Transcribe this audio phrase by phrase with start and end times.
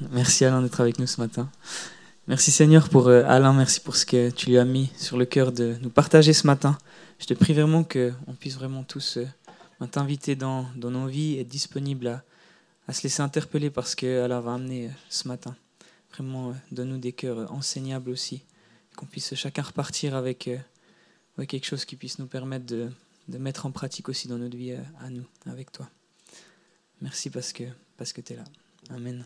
[0.00, 1.48] Merci Alain d'être avec nous ce matin.
[2.26, 5.24] Merci Seigneur pour euh, Alain, merci pour ce que tu lui as mis sur le
[5.24, 6.76] cœur de nous partager ce matin.
[7.20, 11.48] Je te prie vraiment qu'on puisse vraiment tous euh, t'inviter dans, dans nos vies, être
[11.48, 12.24] disponible à,
[12.88, 15.54] à se laisser interpeller par ce qu'Alain va amener euh, ce matin.
[16.12, 18.42] Vraiment, donne-nous des cœurs enseignables aussi,
[18.96, 20.50] qu'on puisse chacun repartir avec,
[21.36, 22.90] avec quelque chose qui puisse nous permettre de,
[23.28, 25.88] de mettre en pratique aussi dans notre vie à, nous, avec toi.
[27.00, 27.64] Merci parce que,
[27.96, 28.44] parce que tu es là.
[28.90, 29.24] Amen.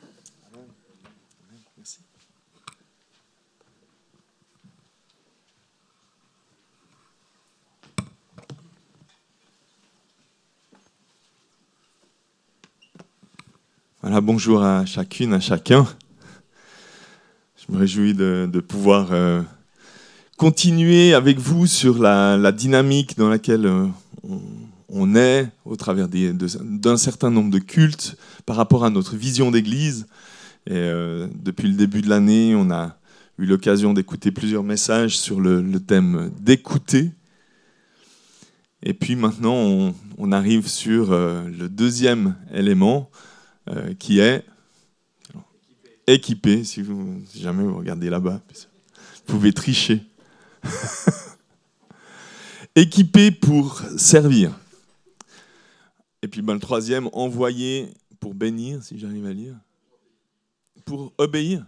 [14.10, 15.86] Bonjour à chacune, à chacun.
[17.56, 19.42] Je me réjouis de, pouvoir euh,
[20.38, 23.86] continuer avec vous sur la, dynamique dans laquelle euh,
[24.88, 28.16] on, est au travers d'un certain nombre de cultes
[28.46, 30.06] par rapport à notre vision d'Église.
[30.70, 32.96] Euh, depuis le début de l'année, on a
[33.36, 37.10] eu l'occasion d'écouter plusieurs messages sur le, thème d'écouter.
[38.82, 43.10] Et puis maintenant, on arrive sur le deuxième élément,
[43.68, 44.44] euh, qui est
[46.06, 46.84] équipé, si,
[47.34, 50.02] jamais vous regardez là-bas, vous pouvez tricher.
[52.74, 54.58] équipé pour servir.
[56.22, 59.54] Et puis ben, le troisième, envoyé pour bénir, si j'arrive à lire.
[60.84, 61.64] Pour obéir.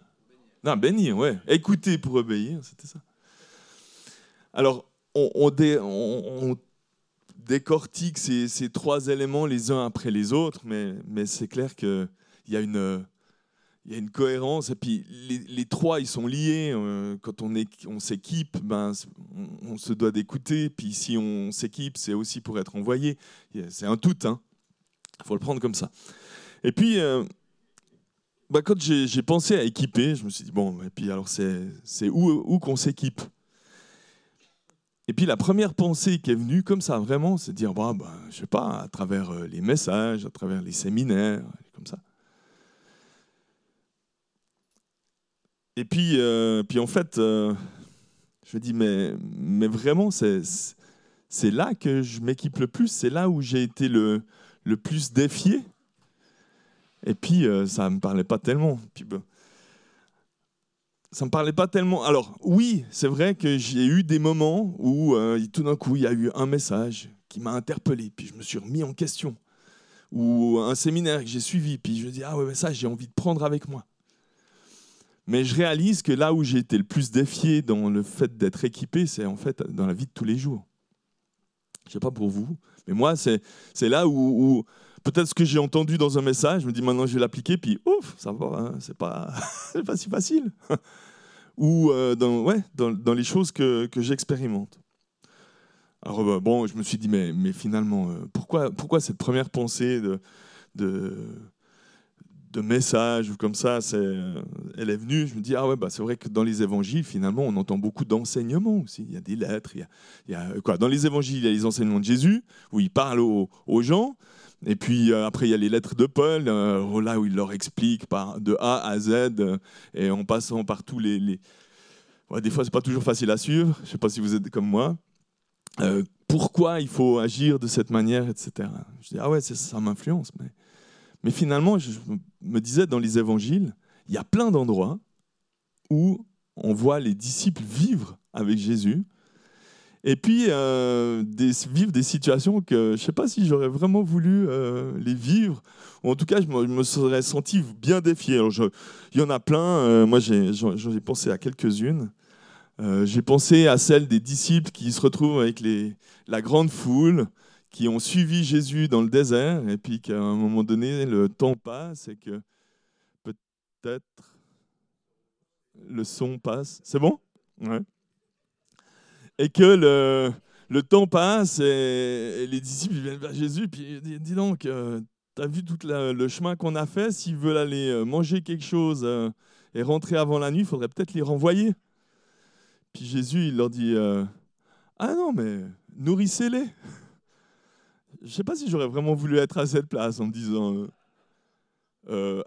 [0.64, 1.38] Non, bénir, ouais.
[1.46, 2.98] Écouter pour obéir, c'était ça.
[4.52, 4.84] Alors,
[5.14, 6.56] on, on,
[7.46, 12.08] décortique ces, trois éléments les uns après les autres, mais, mais c'est clair qu'il
[12.48, 13.04] y a une
[13.86, 14.70] il y a une cohérence.
[14.70, 15.04] Et puis
[15.48, 16.72] les, trois ils sont liés.
[16.74, 17.52] Euh, quand on,
[17.86, 18.92] on s'équipe ben
[19.62, 20.70] on, se doit d'écouter.
[20.70, 23.18] Puis si on s'équipe c'est aussi pour être envoyé.
[23.68, 24.40] C'est un tout hein.
[25.24, 25.90] Faut le prendre comme ça.
[26.62, 27.24] Et puis euh,
[28.50, 31.66] ben, quand j'ai, pensé à équiper je me suis dit bon et puis alors c'est,
[31.84, 33.20] c'est où, où qu'on s'équipe?
[35.08, 37.92] Et puis la première pensée qui est venue comme ça, vraiment, c'est de dire, bah,
[37.94, 41.98] bah, je sais pas, à travers euh, les messages, à travers les séminaires, comme ça.
[45.76, 47.54] Et puis, euh, puis en fait, euh,
[48.46, 50.42] je me dis, mais, mais vraiment, c'est,
[51.50, 54.22] là que je m'équipe le plus, c'est là où j'ai été le,
[54.64, 55.60] le plus défié.
[57.04, 58.78] Et puis, ça ne me parlait pas tellement.
[59.06, 59.22] Ben,
[61.12, 62.04] ça me parlait pas tellement.
[62.04, 66.02] Alors oui, c'est vrai que j'ai eu des moments où euh, tout d'un coup il
[66.02, 69.36] y a eu un message qui m'a interpellé, puis je me suis remis en question,
[70.12, 73.06] ou un séminaire que j'ai suivi, puis je me dis ah ouais ça j'ai envie
[73.06, 73.84] de prendre avec moi.
[75.26, 78.64] Mais je réalise que là où j'ai été le plus défié dans le fait d'être
[78.64, 80.66] équipé, c'est en fait dans la vie de tous les jours.
[81.86, 82.56] Je sais pas pour vous,
[82.86, 83.40] mais moi c'est
[83.88, 84.64] là où,
[85.02, 87.56] peut-être ce que j'ai entendu dans un message, je me dis maintenant je vais l'appliquer,
[87.56, 89.32] puis ouf, ça va, hein, c'est pas,
[89.96, 90.52] si facile.
[91.56, 94.78] Ou euh, dans, ouais, dans, dans, les choses que, que j'expérimente.
[96.02, 99.50] Alors euh, bon, je me suis dit, mais, mais finalement, euh, pourquoi, pourquoi cette première
[99.50, 100.20] pensée de,
[100.74, 101.14] de,
[102.52, 104.16] de message ou comme ça, c'est,
[104.78, 107.04] elle est venue, je me dis, ah ouais, bah, c'est vrai que dans les évangiles,
[107.04, 109.04] finalement, on entend beaucoup d'enseignements aussi.
[109.08, 109.88] Il y a des lettres, il y a,
[110.28, 112.80] il y a quoi Dans les évangiles, il y a les enseignements de Jésus, où
[112.80, 114.16] il parle aux, aux gens,
[114.64, 117.34] et puis euh, après, il y a les lettres de Paul, euh, là où il
[117.34, 119.58] leur explique de A à Z, euh,
[119.94, 121.18] et en passant par tous les...
[121.18, 124.50] des fois, c'est pas toujours facile à suivre, je ne sais pas si vous êtes
[124.50, 124.96] comme moi.
[126.28, 128.68] pourquoi il faut agir de cette manière, etc.
[129.00, 130.30] Je dis, ah ouais, ça m'influence.
[130.38, 130.50] Mais,
[131.24, 131.90] mais finalement, je
[132.42, 133.74] me disais, dans les évangiles,
[134.08, 134.98] il y a plein d'endroits
[135.88, 136.26] où
[136.56, 139.04] on voit les disciples vivre avec Jésus,
[140.02, 141.22] et puis euh,
[141.70, 145.62] vivre des situations que je ne sais pas si j'aurais vraiment voulu euh, les vivre,
[146.02, 148.40] ou en tout cas je me, serais senti bien défié.
[149.12, 152.10] il y en a plein, euh, moi j'ai pensé à quelques-unes.
[153.04, 155.62] j'ai pensé à celle des disciples qui se retrouvent avec
[156.26, 157.26] la grande foule,
[157.70, 161.54] qui ont suivi Jésus dans le désert, et puis qu'à un moment donné, le temps
[161.54, 162.40] passe et que
[163.22, 164.34] peut-être
[165.88, 166.80] le son passe.
[166.84, 167.18] C'est bon?
[167.60, 167.80] Ouais
[169.40, 170.34] et que
[170.68, 175.00] le, temps passe et, les disciples viennent vers Jésus, puis dis, donc, euh,
[175.34, 178.64] tu as vu tout le chemin qu'on a fait, s'ils veulent aller euh, manger quelque
[178.64, 179.30] chose euh,
[179.74, 181.72] et rentrer avant la nuit, il faudrait peut-être les renvoyer.
[182.92, 183.96] Puis Jésus, il leur dit,
[184.98, 185.60] ah non, mais
[185.96, 186.66] nourrissez-les.
[188.20, 190.86] Je ne sais pas si j'aurais vraiment voulu être à cette place en me disant,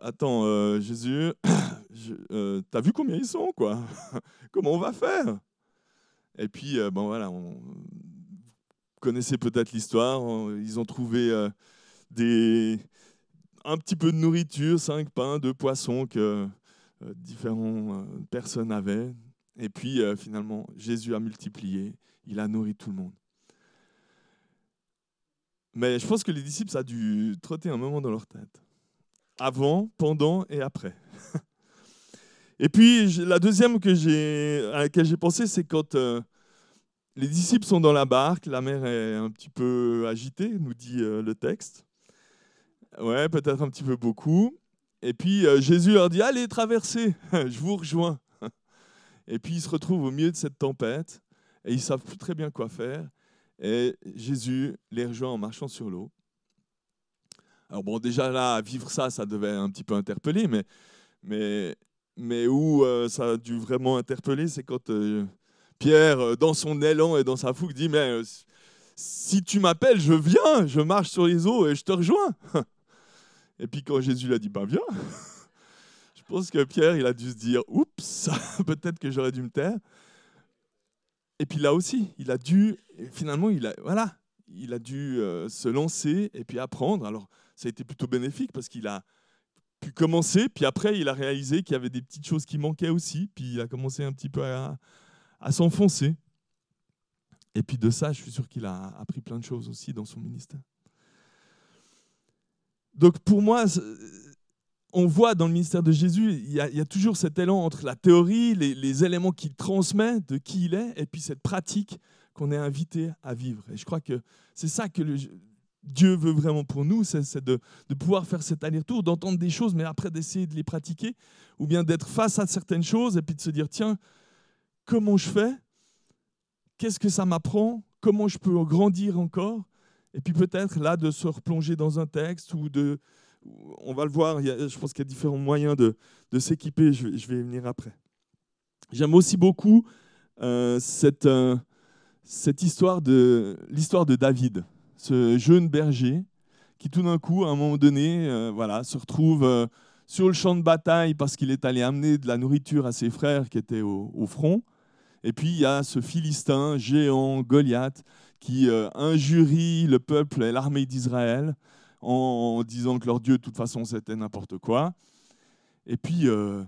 [0.01, 1.31] attends, Jésus,
[2.69, 3.79] t'as vu combien ils sont, quoi?
[4.51, 5.39] Comment on va faire?
[6.38, 7.62] Et puis, euh, bon, voilà, vous
[9.00, 10.21] connaissez peut-être l'histoire.
[10.57, 12.77] Ils ont trouvé euh,
[13.65, 16.47] un petit peu de nourriture, cinq pains, deux poissons que
[17.15, 19.13] différentes personnes avaient.
[19.57, 21.95] Et puis finalement, Jésus a multiplié,
[22.25, 23.13] il a nourri tout le monde.
[25.75, 28.62] Mais je pense que les disciples, ça a dû trotter un moment dans leur tête.
[29.39, 30.95] Avant, pendant et après.
[32.59, 36.21] Et puis, la deuxième que à laquelle j'ai pensé, c'est quand euh,
[37.15, 41.01] les disciples sont dans la barque, la mer est un petit peu agitée, nous dit
[41.01, 41.85] euh, le texte.
[43.00, 44.57] Ouais, peut-être un petit peu beaucoup.
[45.01, 48.19] Et puis, euh, Jésus leur dit, allez, traversez, je vous rejoins.
[49.27, 51.21] Et puis, ils se retrouvent au milieu de cette tempête
[51.65, 53.07] et ils savent plus très bien quoi faire.
[53.59, 56.11] Et Jésus les rejoint en marchant sur l'eau.
[57.69, 60.63] Alors bon, déjà là, vivre ça, ça devait un petit peu interpeller, mais,
[61.23, 61.75] mais,
[62.18, 65.25] mais où euh, ça a dû vraiment interpeller, c'est quand euh,
[65.80, 68.21] Pierre, euh, dans son élan et dans sa fougue, dit, mais
[68.95, 72.36] si tu m'appelles, je viens, je marche sur les eaux et je te rejoins.
[73.60, 74.80] Et puis quand Jésus l'a dit, ben viens,
[76.15, 78.30] je pense que Pierre, il a dû se dire, oups,
[78.65, 79.77] peut-être que j'aurais dû me taire.
[81.39, 82.75] Et puis là aussi, il a dû,
[83.12, 84.18] finalement, il a, voilà,
[84.48, 85.18] il a dû
[85.50, 87.06] se lancer et puis apprendre.
[87.06, 89.04] Alors, ça a été plutôt bénéfique parce qu'il a
[89.91, 93.30] commencer, puis après, il a réalisé qu'il y avait des petites choses qui manquaient aussi,
[93.33, 94.77] puis il a commencé un petit peu à,
[95.51, 96.15] s'enfoncer.
[97.56, 100.06] Et puis de ça, je suis sûr qu'il a appris plein de choses aussi dans
[100.06, 100.59] son ministère.
[102.94, 103.65] Donc pour moi,
[104.94, 107.95] on voit dans le ministère de Jésus, il y, a, toujours cet élan entre la
[107.95, 112.00] théorie, les, éléments qu'il transmet de qui il est, et puis cette pratique
[112.33, 113.63] qu'on est invité à vivre.
[113.71, 114.21] Et je crois que
[114.53, 115.01] c'est ça que
[115.83, 117.59] Dieu veut vraiment pour nous, c'est de,
[118.00, 121.15] pouvoir faire cet aller-retour, d'entendre des choses, mais après d'essayer de les pratiquer,
[121.59, 123.97] ou bien d'être face à certaines choses, et puis de se dire, tiens,
[124.85, 125.53] comment je fais?
[126.77, 127.83] Qu'est-ce que ça m'apprend?
[128.01, 129.63] Comment je peux grandir encore?
[130.13, 133.00] Et puis peut-être là de se replonger dans un texte ou de
[133.79, 137.39] on va le voir, je pense qu'il y a différents moyens de, s'équiper, je, vais
[137.39, 137.94] y venir après.
[138.91, 139.86] J'aime aussi beaucoup
[140.41, 140.79] euh,
[141.25, 141.57] euh,
[142.24, 144.63] cette histoire de l'histoire de David,
[145.03, 146.23] ce jeune berger
[146.79, 149.69] qui tout d'un coup, à un moment donné, euh, voilà, se retrouve
[150.05, 153.09] sur le champ de bataille parce qu'il est allé amener de la nourriture à ses
[153.09, 154.61] frères qui étaient au, front.
[155.23, 158.03] Et puis il y a ce Philistin géant, Goliath,
[158.41, 161.55] qui injurie le peuple et l'armée d'Israël
[162.01, 164.94] en disant que leur Dieu, de toute façon, c'était n'importe quoi.
[165.85, 166.63] Et puis, euh,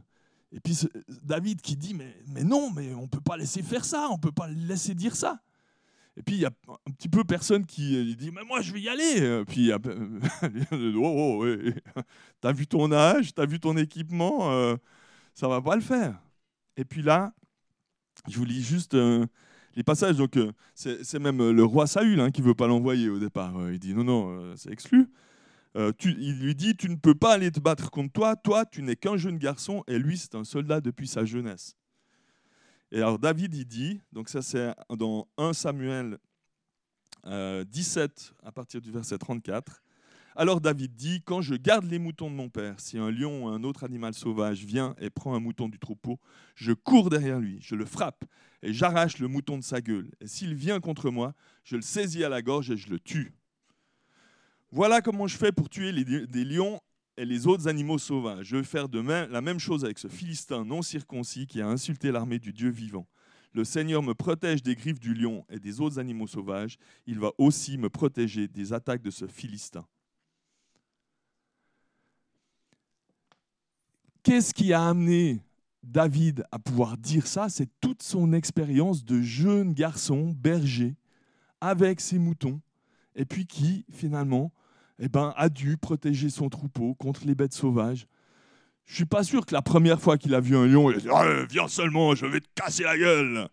[0.52, 0.78] et puis
[1.24, 4.16] David qui dit, mais, mais non, mais on ne peut pas laisser faire ça, on
[4.16, 5.40] ne peut pas laisser dire ça.
[6.18, 8.74] Et puis il y a un petit peu personne qui euh, dit, mais moi je
[8.74, 9.44] vais y aller.
[9.48, 9.80] Puis il y a,
[10.98, 11.46] oh, oh,
[12.42, 14.76] t'as vu ton âge, t'as vu ton équipement, euh,
[15.34, 16.20] ça va pas le faire.
[16.78, 17.34] Et puis là,
[18.28, 18.96] je vous lis juste
[19.76, 20.18] les passages.
[20.18, 20.38] Donc
[20.74, 23.54] c'est même le roi Saül hein, qui veut pas l'envoyer au départ.
[23.72, 25.10] Il dit, non, non, c'est exclu.
[25.76, 28.82] Euh, il lui dit, tu ne peux pas aller te battre contre toi, toi, tu
[28.82, 31.76] n'es qu'un jeune garçon, et lui, c'est un soldat depuis sa jeunesse.
[32.92, 36.18] Et alors David, il dit, donc ça c'est dans 1 Samuel
[37.26, 39.82] 17, euh, à partir du verset 34,
[40.38, 43.48] alors David dit, quand je garde les moutons de mon père, si un lion ou
[43.48, 46.20] un autre animal sauvage vient et prend un mouton du troupeau,
[46.56, 48.26] je cours derrière lui, je le frappe
[48.62, 50.12] et j'arrache le mouton de sa gueule.
[50.20, 51.34] Et s'il vient contre moi,
[51.64, 53.34] je le saisis à la gorge et je le tue.
[54.72, 56.82] Voilà comment je fais pour tuer les, des lions
[57.18, 58.48] et les autres animaux sauvages.
[58.48, 62.39] Je vais faire la même chose avec ce Philistin non circoncis qui a insulté l'armée
[62.39, 63.08] du Dieu vivant.
[63.54, 66.78] Le Seigneur me protège des griffes du lion et des autres animaux sauvages.
[67.08, 69.86] Il va aussi me protéger des attaques de ce Philistin.
[74.24, 75.39] Qu'est-ce qui a amené
[75.84, 77.48] David à pouvoir dire ça?
[77.48, 80.96] C'est toute son expérience de jeune garçon berger
[81.62, 82.60] avec ses moutons,
[83.16, 84.51] et puis qui finalement
[85.00, 88.08] eh ben, a dû protéger son troupeau contre les bêtes sauvages.
[88.86, 91.00] Je suis pas sûr que la première fois qu'il a vu un lion, il a
[91.00, 93.50] dit ah, Viens seulement, je vais te casser la gueule.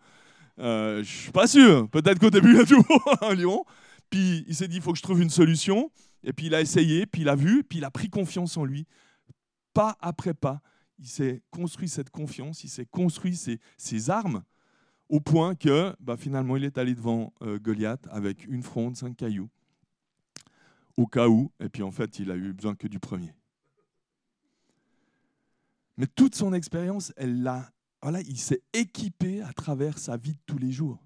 [0.58, 1.88] Euh, je suis pas sûr.
[1.88, 2.76] Peut-être qu'au début, il a vu
[3.22, 3.64] un lion.
[4.10, 5.90] Puis il s'est dit Il faut que je trouve une solution.
[6.24, 8.64] Et puis il a essayé, puis il a vu, puis il a pris confiance en
[8.64, 8.86] lui.
[9.74, 10.60] Pas après pas,
[10.98, 14.44] il s'est construit cette confiance, il s'est construit ses, ses, armes
[15.08, 19.16] au point que bah, finalement il est allé devant euh, Goliath avec une fronde, cinq
[19.16, 19.48] cailloux
[20.96, 23.34] au cas où, et puis en fait, il a eu besoin que du premier.
[25.96, 27.70] Mais toute son expérience, elle l'a,
[28.02, 31.02] voilà, il s'est équipé à travers sa vie de tous les jours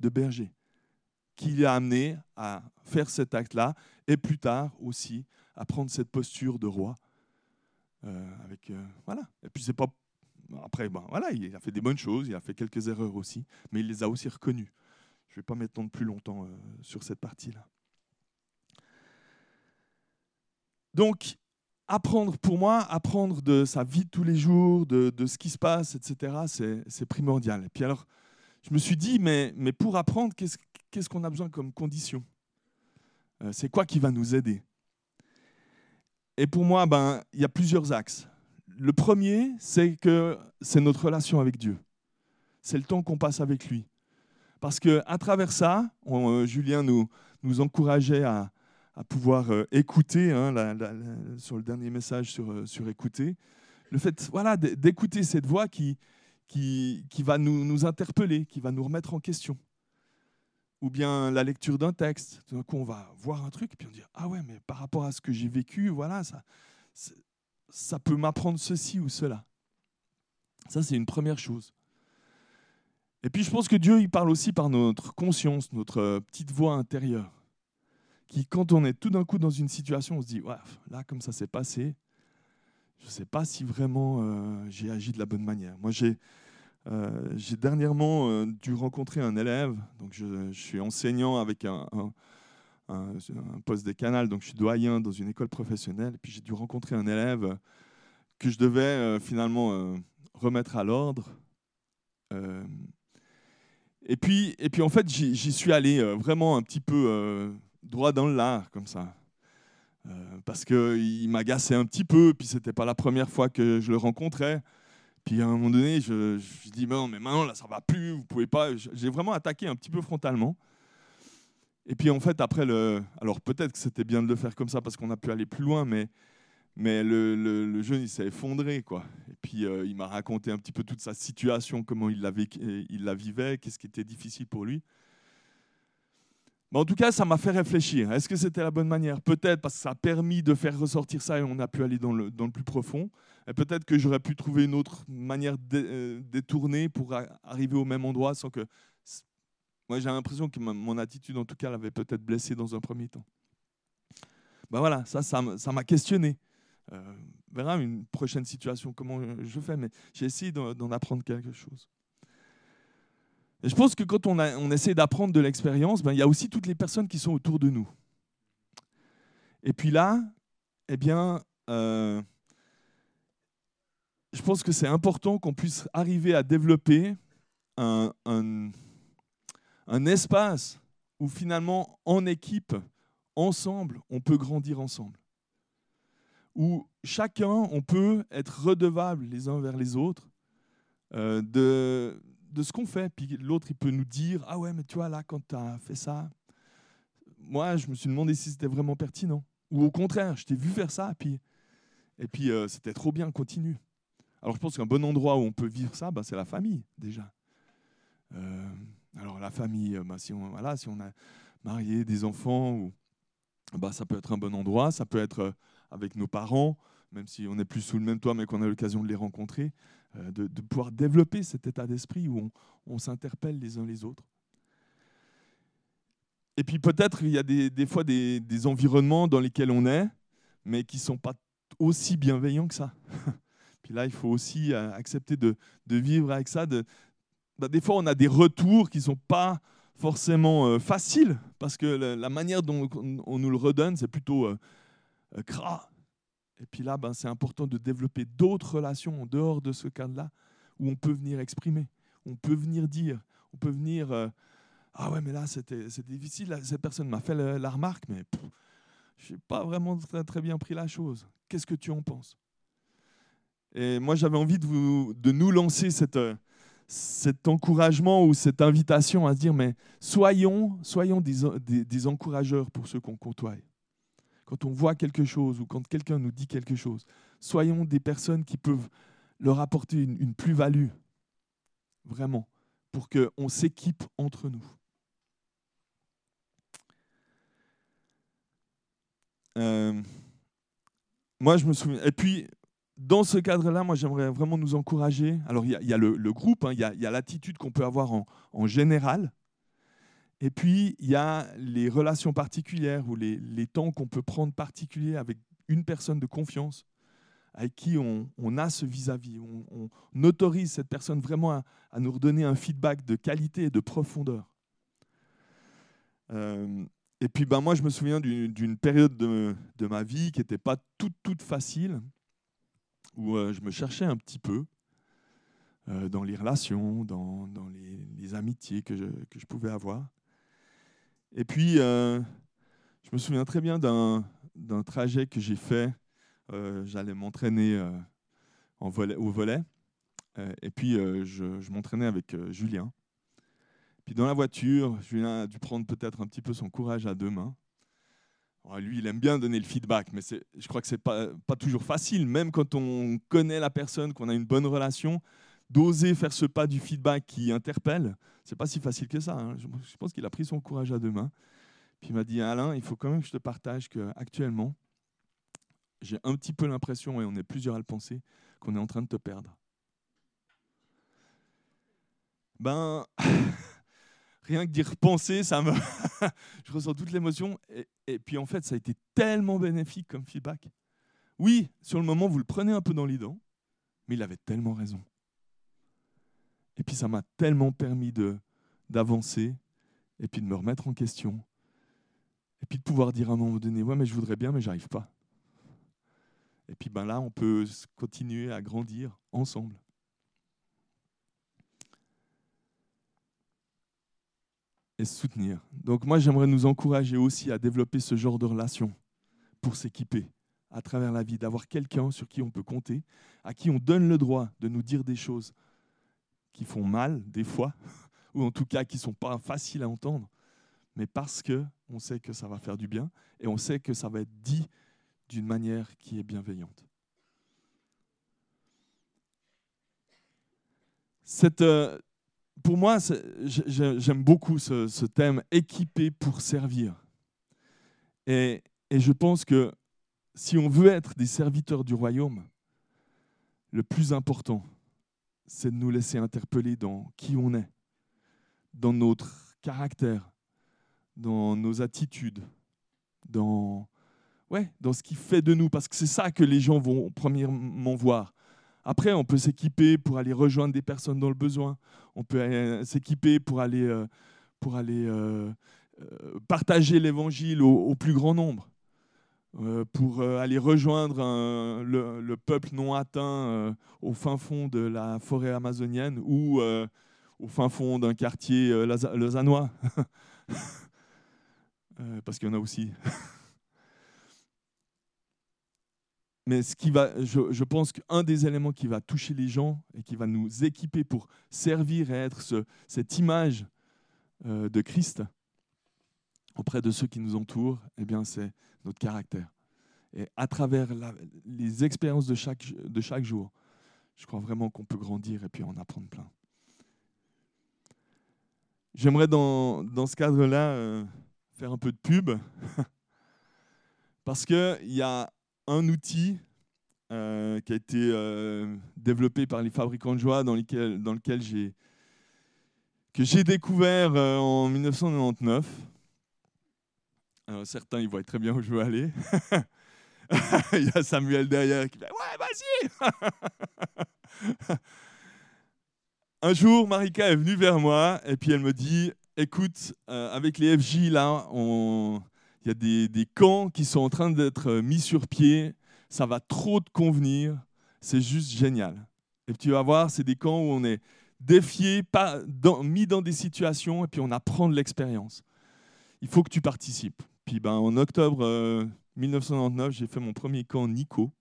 [0.00, 0.52] de berger,
[1.36, 3.74] qui l'a amené à faire cet acte-là,
[4.06, 5.24] et plus tard aussi
[5.54, 6.96] à prendre cette posture de roi.
[8.04, 9.28] Euh, avec, euh, voilà.
[9.42, 9.86] Et puis c'est pas
[10.64, 13.44] après, ben, voilà, il a fait des bonnes choses, il a fait quelques erreurs aussi,
[13.70, 14.72] mais il les a aussi reconnues.
[15.28, 16.48] Je ne vais pas m'étendre plus longtemps euh,
[16.82, 17.66] sur cette partie-là.
[20.94, 21.36] Donc,
[21.90, 25.58] apprendre, pour moi, apprendre de sa vie de tous les jours, de, ce qui se
[25.58, 27.64] passe, etc., c'est primordial.
[27.64, 28.06] Et puis alors,
[28.62, 32.24] je me suis dit, mais, pour apprendre, qu'est-ce qu'on a besoin comme condition?
[33.42, 34.62] Euh, C'est quoi qui va nous aider?
[36.36, 38.26] Et pour moi, ben, il y a plusieurs axes.
[38.78, 41.76] Le premier, c'est que c'est notre relation avec Dieu.
[42.62, 43.86] C'est le temps qu'on passe avec lui.
[44.60, 48.50] Parce qu'à travers ça, euh, Julien nous encourageait à,
[49.00, 50.54] à pouvoir euh, écouter, hein,
[51.38, 53.34] sur le dernier message sur, euh, écouter,
[53.88, 55.96] le fait voilà, d'écouter cette voix qui,
[56.46, 59.56] qui, va nous, interpeller, qui va nous remettre en question.
[60.82, 63.88] Ou bien la lecture d'un texte, tout d'un coup on va voir un truc puis
[63.88, 66.42] on dit Ah ouais, mais par rapport à ce que j'ai vécu, voilà, ça,
[67.70, 69.46] ça peut m'apprendre ceci ou cela.
[70.68, 71.72] Ça, c'est une première chose.
[73.22, 76.52] Et puis je pense que Dieu, il parle aussi par notre conscience, notre euh, petite
[76.52, 77.39] voix intérieure
[78.30, 80.42] qui, quand on est tout d'un coup dans une situation, on se dit,
[80.88, 81.94] là, comme ça s'est passé,
[83.00, 85.76] je ne sais pas si vraiment euh, j'ai agi de la bonne manière.
[85.78, 86.16] Moi, j'ai
[86.86, 91.86] euh, dernièrement euh, dû rencontrer un élève, donc je, suis enseignant avec un,
[93.64, 96.52] poste des canals, donc je suis doyen dans une école professionnelle, et puis j'ai dû
[96.52, 97.58] rencontrer un élève
[98.38, 99.96] que je devais finalement
[100.34, 101.30] remettre à l'ordre.
[104.06, 108.26] et, puis, et puis, en fait, j'y suis allé vraiment un petit peu droit dans
[108.26, 109.14] le lard, comme ça.
[110.06, 113.90] Euh, parce qu'il m'agaçait un petit peu, puis c'était pas la première fois que je
[113.90, 114.62] le rencontrais.
[115.24, 118.12] Puis à un moment donné, je, je dis non, mais maintenant là, ça va plus,
[118.12, 118.74] vous pouvez pas.
[118.76, 120.56] J'ai vraiment attaqué un petit peu frontalement.
[121.86, 124.68] Et puis en fait, après le, alors peut-être que c'était bien de le faire comme
[124.68, 126.08] ça parce qu'on a pu aller plus loin, mais
[126.76, 129.04] mais le, le, jeune il s'est effondré quoi.
[129.28, 132.32] Et puis euh, il m'a raconté un petit peu toute sa situation, comment il la,
[132.60, 134.82] il la vivait, qu'est-ce qui était difficile pour lui.
[136.72, 138.12] En tout cas, ça m'a fait réfléchir.
[138.12, 139.20] Est-ce que c'était la bonne manière?
[139.20, 141.98] Peut-être parce que ça a permis de faire ressortir ça et on a pu aller
[141.98, 143.10] dans le, plus profond.
[143.56, 147.12] Peut-être que j'aurais pu trouver une autre manière euh, détournée pour
[147.42, 148.64] arriver au même endroit sans que...
[149.88, 153.08] Moi, j'ai l'impression que mon attitude, en tout cas, l'avait peut-être blessé dans un premier
[153.08, 153.24] temps.
[154.70, 156.38] Ben voilà, ça, ça m'a questionné.
[156.92, 157.14] Euh,
[157.52, 161.88] verra une prochaine situation, comment je fais, mais j'ai essayé d'en apprendre quelque chose.
[163.62, 166.66] Je pense que quand on, essaie d'apprendre de l'expérience, ben, il y a aussi toutes
[166.66, 167.88] les personnes qui sont autour de nous.
[169.62, 170.22] Et puis là,
[170.88, 172.22] eh bien, euh,
[174.32, 177.14] je pense que c'est important qu'on puisse arriver à développer
[177.76, 180.80] un, un, espace
[181.18, 182.74] où finalement, en équipe,
[183.36, 185.18] ensemble, on peut grandir ensemble.
[186.54, 190.28] Où chacun, on peut être redevable les uns vers les autres
[191.14, 191.42] euh,
[192.50, 193.08] de ce qu'on fait.
[193.10, 195.78] Puis l'autre, il peut nous dire Ah ouais, mais tu vois, là, quand tu as
[195.78, 196.28] fait ça,
[197.38, 199.44] moi, je me suis demandé si c'était vraiment pertinent.
[199.70, 201.40] Ou au contraire, je t'ai vu faire ça, puis,
[202.18, 203.76] et puis euh, c'était trop bien, continue.
[204.42, 206.82] Alors je pense qu'un bon endroit où on peut vivre ça, bah, c'est la famille,
[206.98, 207.32] déjà.
[208.34, 208.68] Euh,
[209.16, 211.12] alors la famille, bah, si, on, voilà, si on a
[211.64, 212.92] marié des enfants, ou,
[213.74, 215.52] bah, ça peut être un bon endroit, ça peut être euh,
[215.90, 216.76] avec nos parents,
[217.12, 219.14] même si on n'est plus sous le même toit, mais qu'on a l'occasion de les
[219.14, 219.72] rencontrer.
[220.16, 222.50] Euh, de, pouvoir développer cet état d'esprit où
[222.86, 224.24] on, s'interpelle les uns les autres.
[226.56, 230.08] Et puis peut-être il y a des, fois des, environnements dans lesquels on est,
[230.64, 231.34] mais qui ne sont pas
[231.78, 232.92] aussi bienveillants que ça.
[233.82, 236.66] puis là, il faut aussi euh, accepter de, vivre avec ça.
[237.58, 239.60] Bah, des fois, on a des retours qui ne sont pas
[239.94, 242.88] forcément euh, faciles, parce que la, manière dont
[243.26, 244.58] on, nous le redonne, c'est plutôt euh,
[245.46, 245.89] gras,
[246.60, 250.30] et puis là, ben, c'est important de développer d'autres relations en dehors de ce cadre-là,
[250.78, 251.88] où on peut venir exprimer,
[252.26, 253.20] on peut venir dire,
[253.52, 254.12] on peut venir...
[254.12, 254.28] Euh,
[254.94, 258.24] ah ouais, mais là, c'était difficile, cette personne m'a fait la, remarque, mais
[259.16, 261.26] je n'ai pas vraiment très, très, bien pris la chose.
[261.48, 262.36] Qu'est-ce que tu en penses?
[263.72, 266.18] Et moi, j'avais envie de, vous, de nous lancer cette,
[266.88, 272.88] cet encouragement ou cette invitation à se dire, mais soyons, soyons des, des encourageurs pour
[272.88, 273.54] ceux qu'on côtoie
[274.50, 277.04] quand on voit quelque chose ou quand quelqu'un nous dit quelque chose,
[277.38, 278.88] soyons des personnes qui peuvent
[279.38, 280.88] leur apporter une, plus-value,
[282.04, 282.48] vraiment,
[282.90, 284.64] pour qu'on s'équipe entre nous.
[289.56, 290.02] Euh,
[291.38, 292.02] moi, je me souviens.
[292.02, 292.48] Et puis,
[292.96, 295.38] dans ce cadre-là, moi, j'aimerais vraiment nous encourager.
[295.46, 298.10] Alors, il y, a, le, groupe, hein, il y a, l'attitude qu'on peut avoir
[298.52, 299.30] en général,
[300.40, 305.16] et puis, il y a les relations particulières ou les, temps qu'on peut prendre particuliers
[305.16, 306.86] avec une personne de confiance,
[307.52, 309.38] avec qui on, a ce vis-à-vis.
[309.38, 309.90] On,
[310.22, 314.50] autorise cette personne vraiment à, nous redonner un feedback de qualité et de profondeur.
[316.30, 316.86] Euh,
[317.20, 320.58] et puis ben, moi, je me souviens d'une période de, de, ma vie qui n'était
[320.58, 322.00] pas toute, toute facile,
[323.14, 324.64] où euh, je me cherchais un petit peu
[325.88, 328.94] euh, dans les relations, dans, dans les, les, amitiés que
[329.28, 330.06] que je, pouvais avoir.
[331.34, 332.20] Et puis, euh,
[333.02, 335.92] je me souviens très bien d'un trajet que j'ai fait.
[336.84, 337.80] J'allais m'entraîner
[338.80, 339.62] au volet.
[340.62, 342.92] et puis, je, je m'entraînais avec Julien.
[344.04, 347.14] Puis dans la voiture, Julien a dû prendre peut-être un petit peu son courage à
[347.14, 347.54] deux mains.
[348.78, 351.54] lui, il aime bien donner le feedback, mais je crois que ce n'est pas, pas
[351.54, 355.22] toujours facile, même quand on connaît la personne, qu'on a une bonne relation,
[355.70, 359.38] d'oser faire ce pas du feedback qui interpelle, c'est pas si facile que ça.
[359.38, 359.56] Hein.
[359.56, 361.30] Je pense qu'il a pris son courage à deux mains.
[362.00, 364.74] Puis il m'a dit, Alain, il faut quand même que je te partage qu'actuellement,
[366.02, 368.22] j'ai un petit peu l'impression, et on est plusieurs à le penser,
[368.58, 369.56] qu'on est en train de te perdre.
[372.58, 373.06] Ben,
[374.42, 375.72] rien que d'y repenser, ça me
[376.64, 377.58] je ressens toute l'émotion.
[377.68, 380.68] Et, et, puis en fait, ça a été tellement bénéfique comme feedback.
[381.38, 383.38] Oui, sur le moment, vous le prenez un peu dans les dents,
[384.08, 385.02] mais il avait tellement raison.
[386.80, 388.38] Et puis ça m'a tellement permis de
[388.88, 389.54] d'avancer
[390.18, 391.38] et puis de me remettre en question.
[392.62, 394.62] Et puis de pouvoir dire à un moment donné, ouais, mais je voudrais bien, mais
[394.62, 395.08] j'arrive pas.
[396.68, 399.76] Et puis ben là, on peut continuer à grandir ensemble.
[404.98, 405.66] et soutenir.
[405.72, 408.92] Donc moi, j'aimerais nous encourager aussi à développer ce genre de relation
[409.62, 410.26] pour s'équiper
[410.70, 413.02] à travers la vie, d'avoir quelqu'un sur qui on peut compter,
[413.42, 415.54] à qui on donne le droit de nous dire des choses
[416.52, 417.74] qui font mal des fois,
[418.34, 420.28] ou en tout cas qui ne sont pas faciles à entendre,
[420.96, 423.94] mais parce que on sait que ça va faire du bien et on sait que
[423.94, 424.68] ça va être dit
[425.28, 426.84] d'une manière qui est bienveillante.
[431.24, 431.96] Cette, euh,
[432.62, 432.98] pour moi,
[433.44, 437.04] j'aime beaucoup ce, thème équipé pour servir.
[438.26, 439.72] Et, et, je pense que
[440.34, 442.44] si on veut être des serviteurs du royaume,
[443.70, 444.64] le plus important,
[445.50, 447.68] c'est de nous laisser interpeller dans qui on est,
[448.72, 450.30] dans notre caractère,
[451.16, 452.40] dans nos attitudes,
[453.28, 453.88] dans,
[454.48, 457.10] ouais, dans ce qui fait de nous, parce que c'est ça que les gens vont
[457.10, 458.32] premièrement voir.
[458.84, 461.76] Après, on peut s'équiper pour aller rejoindre des personnes dans le besoin.
[462.14, 464.06] On peut euh, s'équiper pour aller, euh,
[464.60, 465.52] pour aller euh,
[466.46, 468.68] partager l'évangile au, plus grand nombre,
[469.92, 471.18] pour aller rejoindre
[471.82, 477.98] le, peuple non atteint au fin fond de la forêt amazonienne ou au fin fond
[477.98, 479.70] d'un quartier lausannois.
[482.24, 482.92] Parce qu'il y en a aussi.
[486.50, 490.02] Mais ce qui va, je, pense qu'un des éléments qui va toucher les gens et
[490.02, 493.66] qui va nous équiper pour servir et être ce, cette image
[494.46, 495.22] euh, de Christ
[496.54, 498.52] auprès de ceux qui nous entourent, eh bien, c'est
[498.84, 499.48] notre caractère.
[500.12, 500.88] Et à travers
[501.44, 503.50] les expériences de chaque, de chaque jour,
[504.16, 506.28] je crois vraiment qu'on peut grandir et puis en apprendre plein.
[508.94, 511.04] J'aimerais dans, dans, ce cadre-là euh,
[511.52, 512.30] faire un peu de pub,
[514.24, 515.32] parce qu'il y a
[515.68, 516.38] un outil
[517.12, 521.40] euh, qui a été euh, développé par les fabricants de joie dans, lequel, dans lequel
[521.40, 521.74] j'ai
[523.12, 525.66] que j'ai découvert en 1999.
[527.64, 529.10] Certains, ils voient très bien où je veux aller.
[530.72, 532.88] Il y a Samuel derrière qui dit Ouais, vas-y
[536.42, 540.78] Un jour, Marika est venue vers moi et puis elle me dit Écoute, avec les
[540.78, 545.00] FJ, là, il y a des, des, camps qui sont en train d'être euh, mis
[545.00, 545.74] sur pied,
[546.08, 547.58] ça va trop te convenir,
[548.00, 549.06] c'est juste génial.
[549.48, 551.00] Et tu vas voir, c'est des camps où on est
[551.40, 552.40] défié, pas
[552.84, 555.42] mis dans des situations, et puis on apprend de l'expérience.
[556.20, 557.22] Il faut que tu participes.
[557.50, 558.46] Puis ben, en octobre
[559.16, 561.32] 1999, euh, j'ai fait mon premier camp Nico.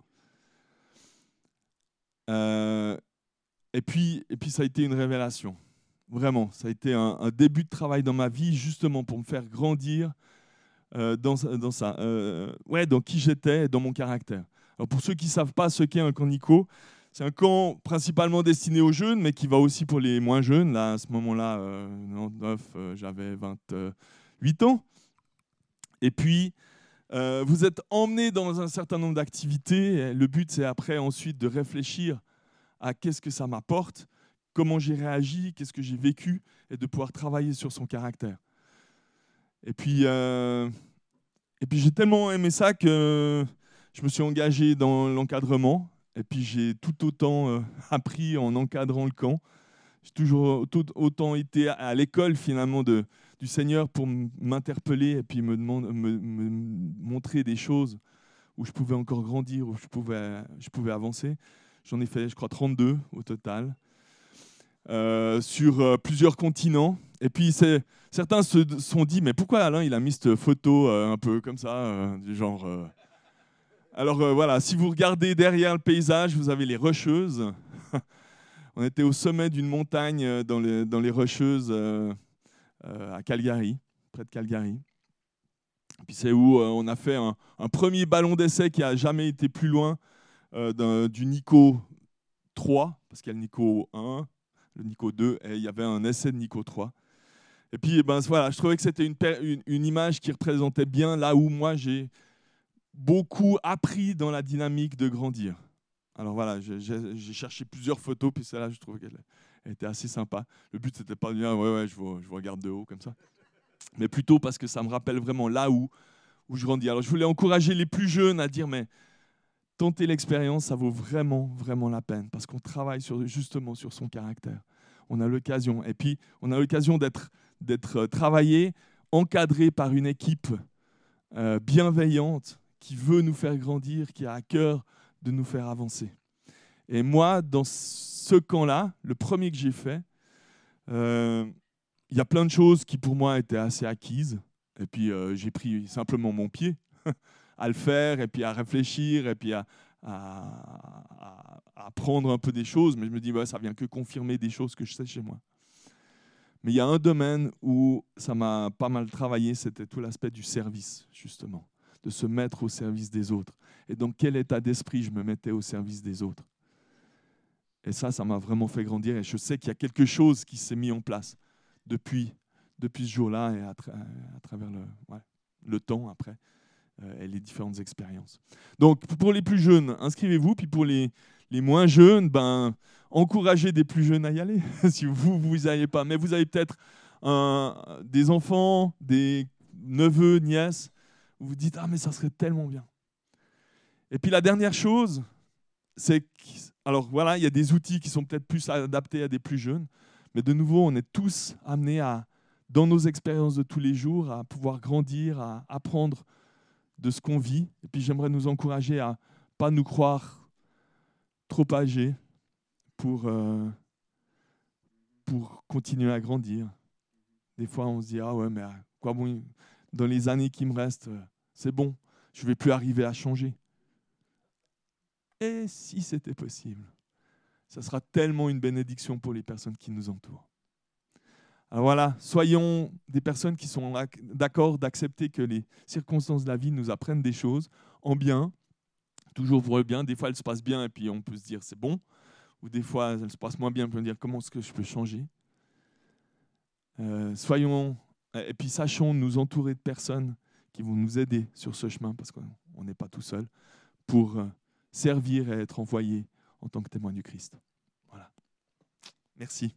[2.32, 2.98] Euh,
[3.74, 5.56] et, puis, et puis ça a été une révélation.
[6.10, 9.46] Vraiment, ça a été un, début de travail dans ma vie, justement pour me faire
[9.46, 10.12] grandir
[10.96, 11.96] euh, dans, dans, ça.
[12.66, 14.46] Ouais, dans qui j'étais dans mon caractère.
[14.80, 16.66] Alors pour ceux qui ne savent pas ce qu'est un camp Nico,
[17.12, 20.74] c'est un camp principalement destiné aux jeunes, mais qui va aussi pour les moins jeunes.
[20.74, 24.84] Là, à ce moment-là, euh j'avais 28 ans.
[26.02, 26.54] Et puis,
[27.12, 30.14] vous êtes emmenés dans un certain nombre d'activités.
[30.14, 32.20] Le but, c'est après, ensuite, de réfléchir
[32.80, 34.08] à qu'est-ce que ça m'apporte,
[34.54, 38.38] comment j'ai réagi, qu'est-ce que j'ai vécu, et de pouvoir travailler sur son caractère.
[39.66, 40.70] Et puis, euh,
[41.70, 43.46] puis j'ai tellement aimé ça que
[43.94, 45.90] je me suis engagé dans l'encadrement.
[46.16, 47.60] Et puis j'ai tout autant euh,
[47.90, 49.40] appris en encadrant le camp.
[50.04, 53.06] J'ai toujours autant été à l'école finalement de,
[53.40, 56.50] du Seigneur pour m'interpeller et puis me, me,
[57.00, 57.98] montrer des choses
[58.58, 61.38] où je pouvais encore grandir, où je pouvais, je pouvais avancer.
[61.86, 63.76] J'en ai fait, je crois, 32 au total,
[64.90, 66.98] euh, sur euh, plusieurs continents.
[67.22, 67.56] Et puis
[68.12, 71.58] certains se sont dit, mais pourquoi Alain, il a mis cette photo un peu comme
[71.58, 72.68] ça, du genre...
[73.94, 77.52] Alors voilà, si vous regardez derrière le paysage, vous avez les Rocheuses.
[78.76, 82.14] On était au sommet d'une montagne dans les, dans les Rocheuses euh,
[82.84, 83.78] à Calgary,
[84.12, 84.80] près de Calgary.
[86.08, 87.36] Puis c'est où euh, on a fait un,
[87.72, 89.98] premier ballon d'essai qui a jamais été plus loin
[90.54, 91.82] euh, du Nico
[92.56, 94.28] 3, parce qu'il y a le Nico 1,
[94.76, 96.92] le Nico 2, et il y avait un essai de Nico 3.
[97.72, 101.36] Et puis eh ben, voilà, je trouvais que c'était une, image qui représentait bien là
[101.36, 102.10] où moi j'ai
[102.96, 105.56] beaucoup appris dans la dynamique de grandir.
[106.16, 109.24] Alors voilà, j'ai cherché plusieurs photos, puis celle-là, je trouvais qu'elle elle
[109.66, 110.46] était assez sympa.
[110.72, 113.14] Le but, c'était pas de dire, ouais, ouais, je vous, regarde de haut comme ça.
[113.98, 115.90] Mais plutôt parce que ça me rappelle vraiment là où,
[116.48, 116.90] où je grandis.
[116.90, 118.88] Alors, je voulais encourager les plus jeunes à dire, mais
[119.78, 122.30] tenter l'expérience, ça vaut vraiment, vraiment la peine.
[122.30, 124.62] Parce qu'on travaille sur, justement sur son caractère.
[125.10, 125.84] On a l'occasion.
[125.84, 127.30] Et puis, on a l'occasion d'être,
[127.62, 128.74] d'être euh, travaillé,
[129.12, 130.50] encadré par une équipe
[131.36, 134.86] euh, bienveillante qui veut nous faire grandir, qui a à cœur
[135.22, 136.12] de nous faire avancer.
[136.92, 140.02] Et moi, dans ce camp-là, le premier que j'ai fait,
[140.90, 141.46] euh,
[142.10, 144.40] il y a plein de choses qui pour moi étaient assez acquises.
[144.80, 146.76] Et puis euh, j'ai pris simplement mon pied
[147.60, 149.66] à le faire, et puis à réfléchir, et puis à,
[151.76, 152.98] apprendre un peu des choses.
[152.98, 155.22] Mais je me dis, bah, ça vient que confirmer des choses que je sais chez
[155.22, 155.40] moi.
[156.64, 160.32] Mais il y a un domaine où ça m'a pas mal travaillé, c'était tout l'aspect
[160.32, 161.68] du service, justement,
[162.04, 163.54] de se mettre au service des autres.
[163.88, 166.44] Et dans quel état d'esprit je me mettais au service des autres?
[167.84, 169.16] Et ça, ça m'a vraiment fait grandir.
[169.16, 171.36] Et je sais qu'il y a quelque chose qui s'est mis en place
[171.86, 172.34] depuis,
[172.78, 173.74] depuis ce jour-là et à,
[174.42, 174.70] travers
[175.66, 176.36] le, temps après
[177.04, 178.40] euh, et les différentes expériences.
[178.78, 180.56] Donc, pour les plus jeunes, inscrivez-vous.
[180.56, 181.12] Puis pour les,
[181.52, 182.76] moins jeunes, ben,
[183.10, 184.62] encouragez des plus jeunes à y aller.
[184.90, 186.04] si vous, vous n'y allez pas.
[186.04, 186.76] Mais vous avez peut-être
[188.04, 190.90] des enfants, des neveux, nièces.
[191.40, 192.86] Vous vous dites, ah, mais ça serait tellement bien.
[194.12, 195.24] Et puis la dernière chose,
[195.96, 196.26] c'est
[196.90, 199.60] alors voilà, il y a des outils qui sont peut-être plus adaptés à des plus
[199.60, 199.86] jeunes,
[200.34, 202.26] mais de nouveau, on est tous amenés à,
[202.68, 206.26] dans nos expériences de tous les jours, à pouvoir grandir, à apprendre
[206.98, 207.68] de ce qu'on vit.
[207.84, 209.20] Et puis j'aimerais nous encourager à
[209.56, 210.50] pas nous croire
[211.48, 212.16] trop âgés
[212.98, 213.70] pour, euh,
[215.26, 216.68] pour continuer à grandir.
[217.56, 218.64] Des fois, on se dit, ah ouais, mais
[219.00, 219.44] quoi bon,
[219.94, 221.12] dans les années qui me restent,
[221.54, 221.96] c'est bon,
[222.34, 223.54] je ne vais plus arriver à changer.
[225.40, 226.86] Et si c'était possible
[227.68, 230.50] Ça sera tellement une bénédiction pour les personnes qui nous entourent.
[231.72, 236.72] Alors voilà, soyons des personnes qui sont d'accord d'accepter que les circonstances de la vie
[236.72, 237.70] nous apprennent des choses
[238.02, 238.52] en bien,
[239.36, 240.04] toujours pour le bien.
[240.04, 242.00] Des fois, elles se passent bien et puis on peut se dire c'est bon.
[242.64, 244.50] Ou des fois, elles se passent moins bien et on peut se dire comment est-ce
[244.50, 245.26] que je peux changer?
[247.00, 247.96] Euh, soyons,
[248.34, 250.36] et puis sachons nous entourer de personnes
[250.74, 253.48] qui vont nous aider sur ce chemin parce qu'on n'est pas tout seul
[254.08, 254.46] pour euh,
[254.92, 256.28] servir et être envoyé
[256.62, 257.58] en tant que témoin du Christ.
[258.10, 258.32] Voilà.
[259.38, 259.76] Merci.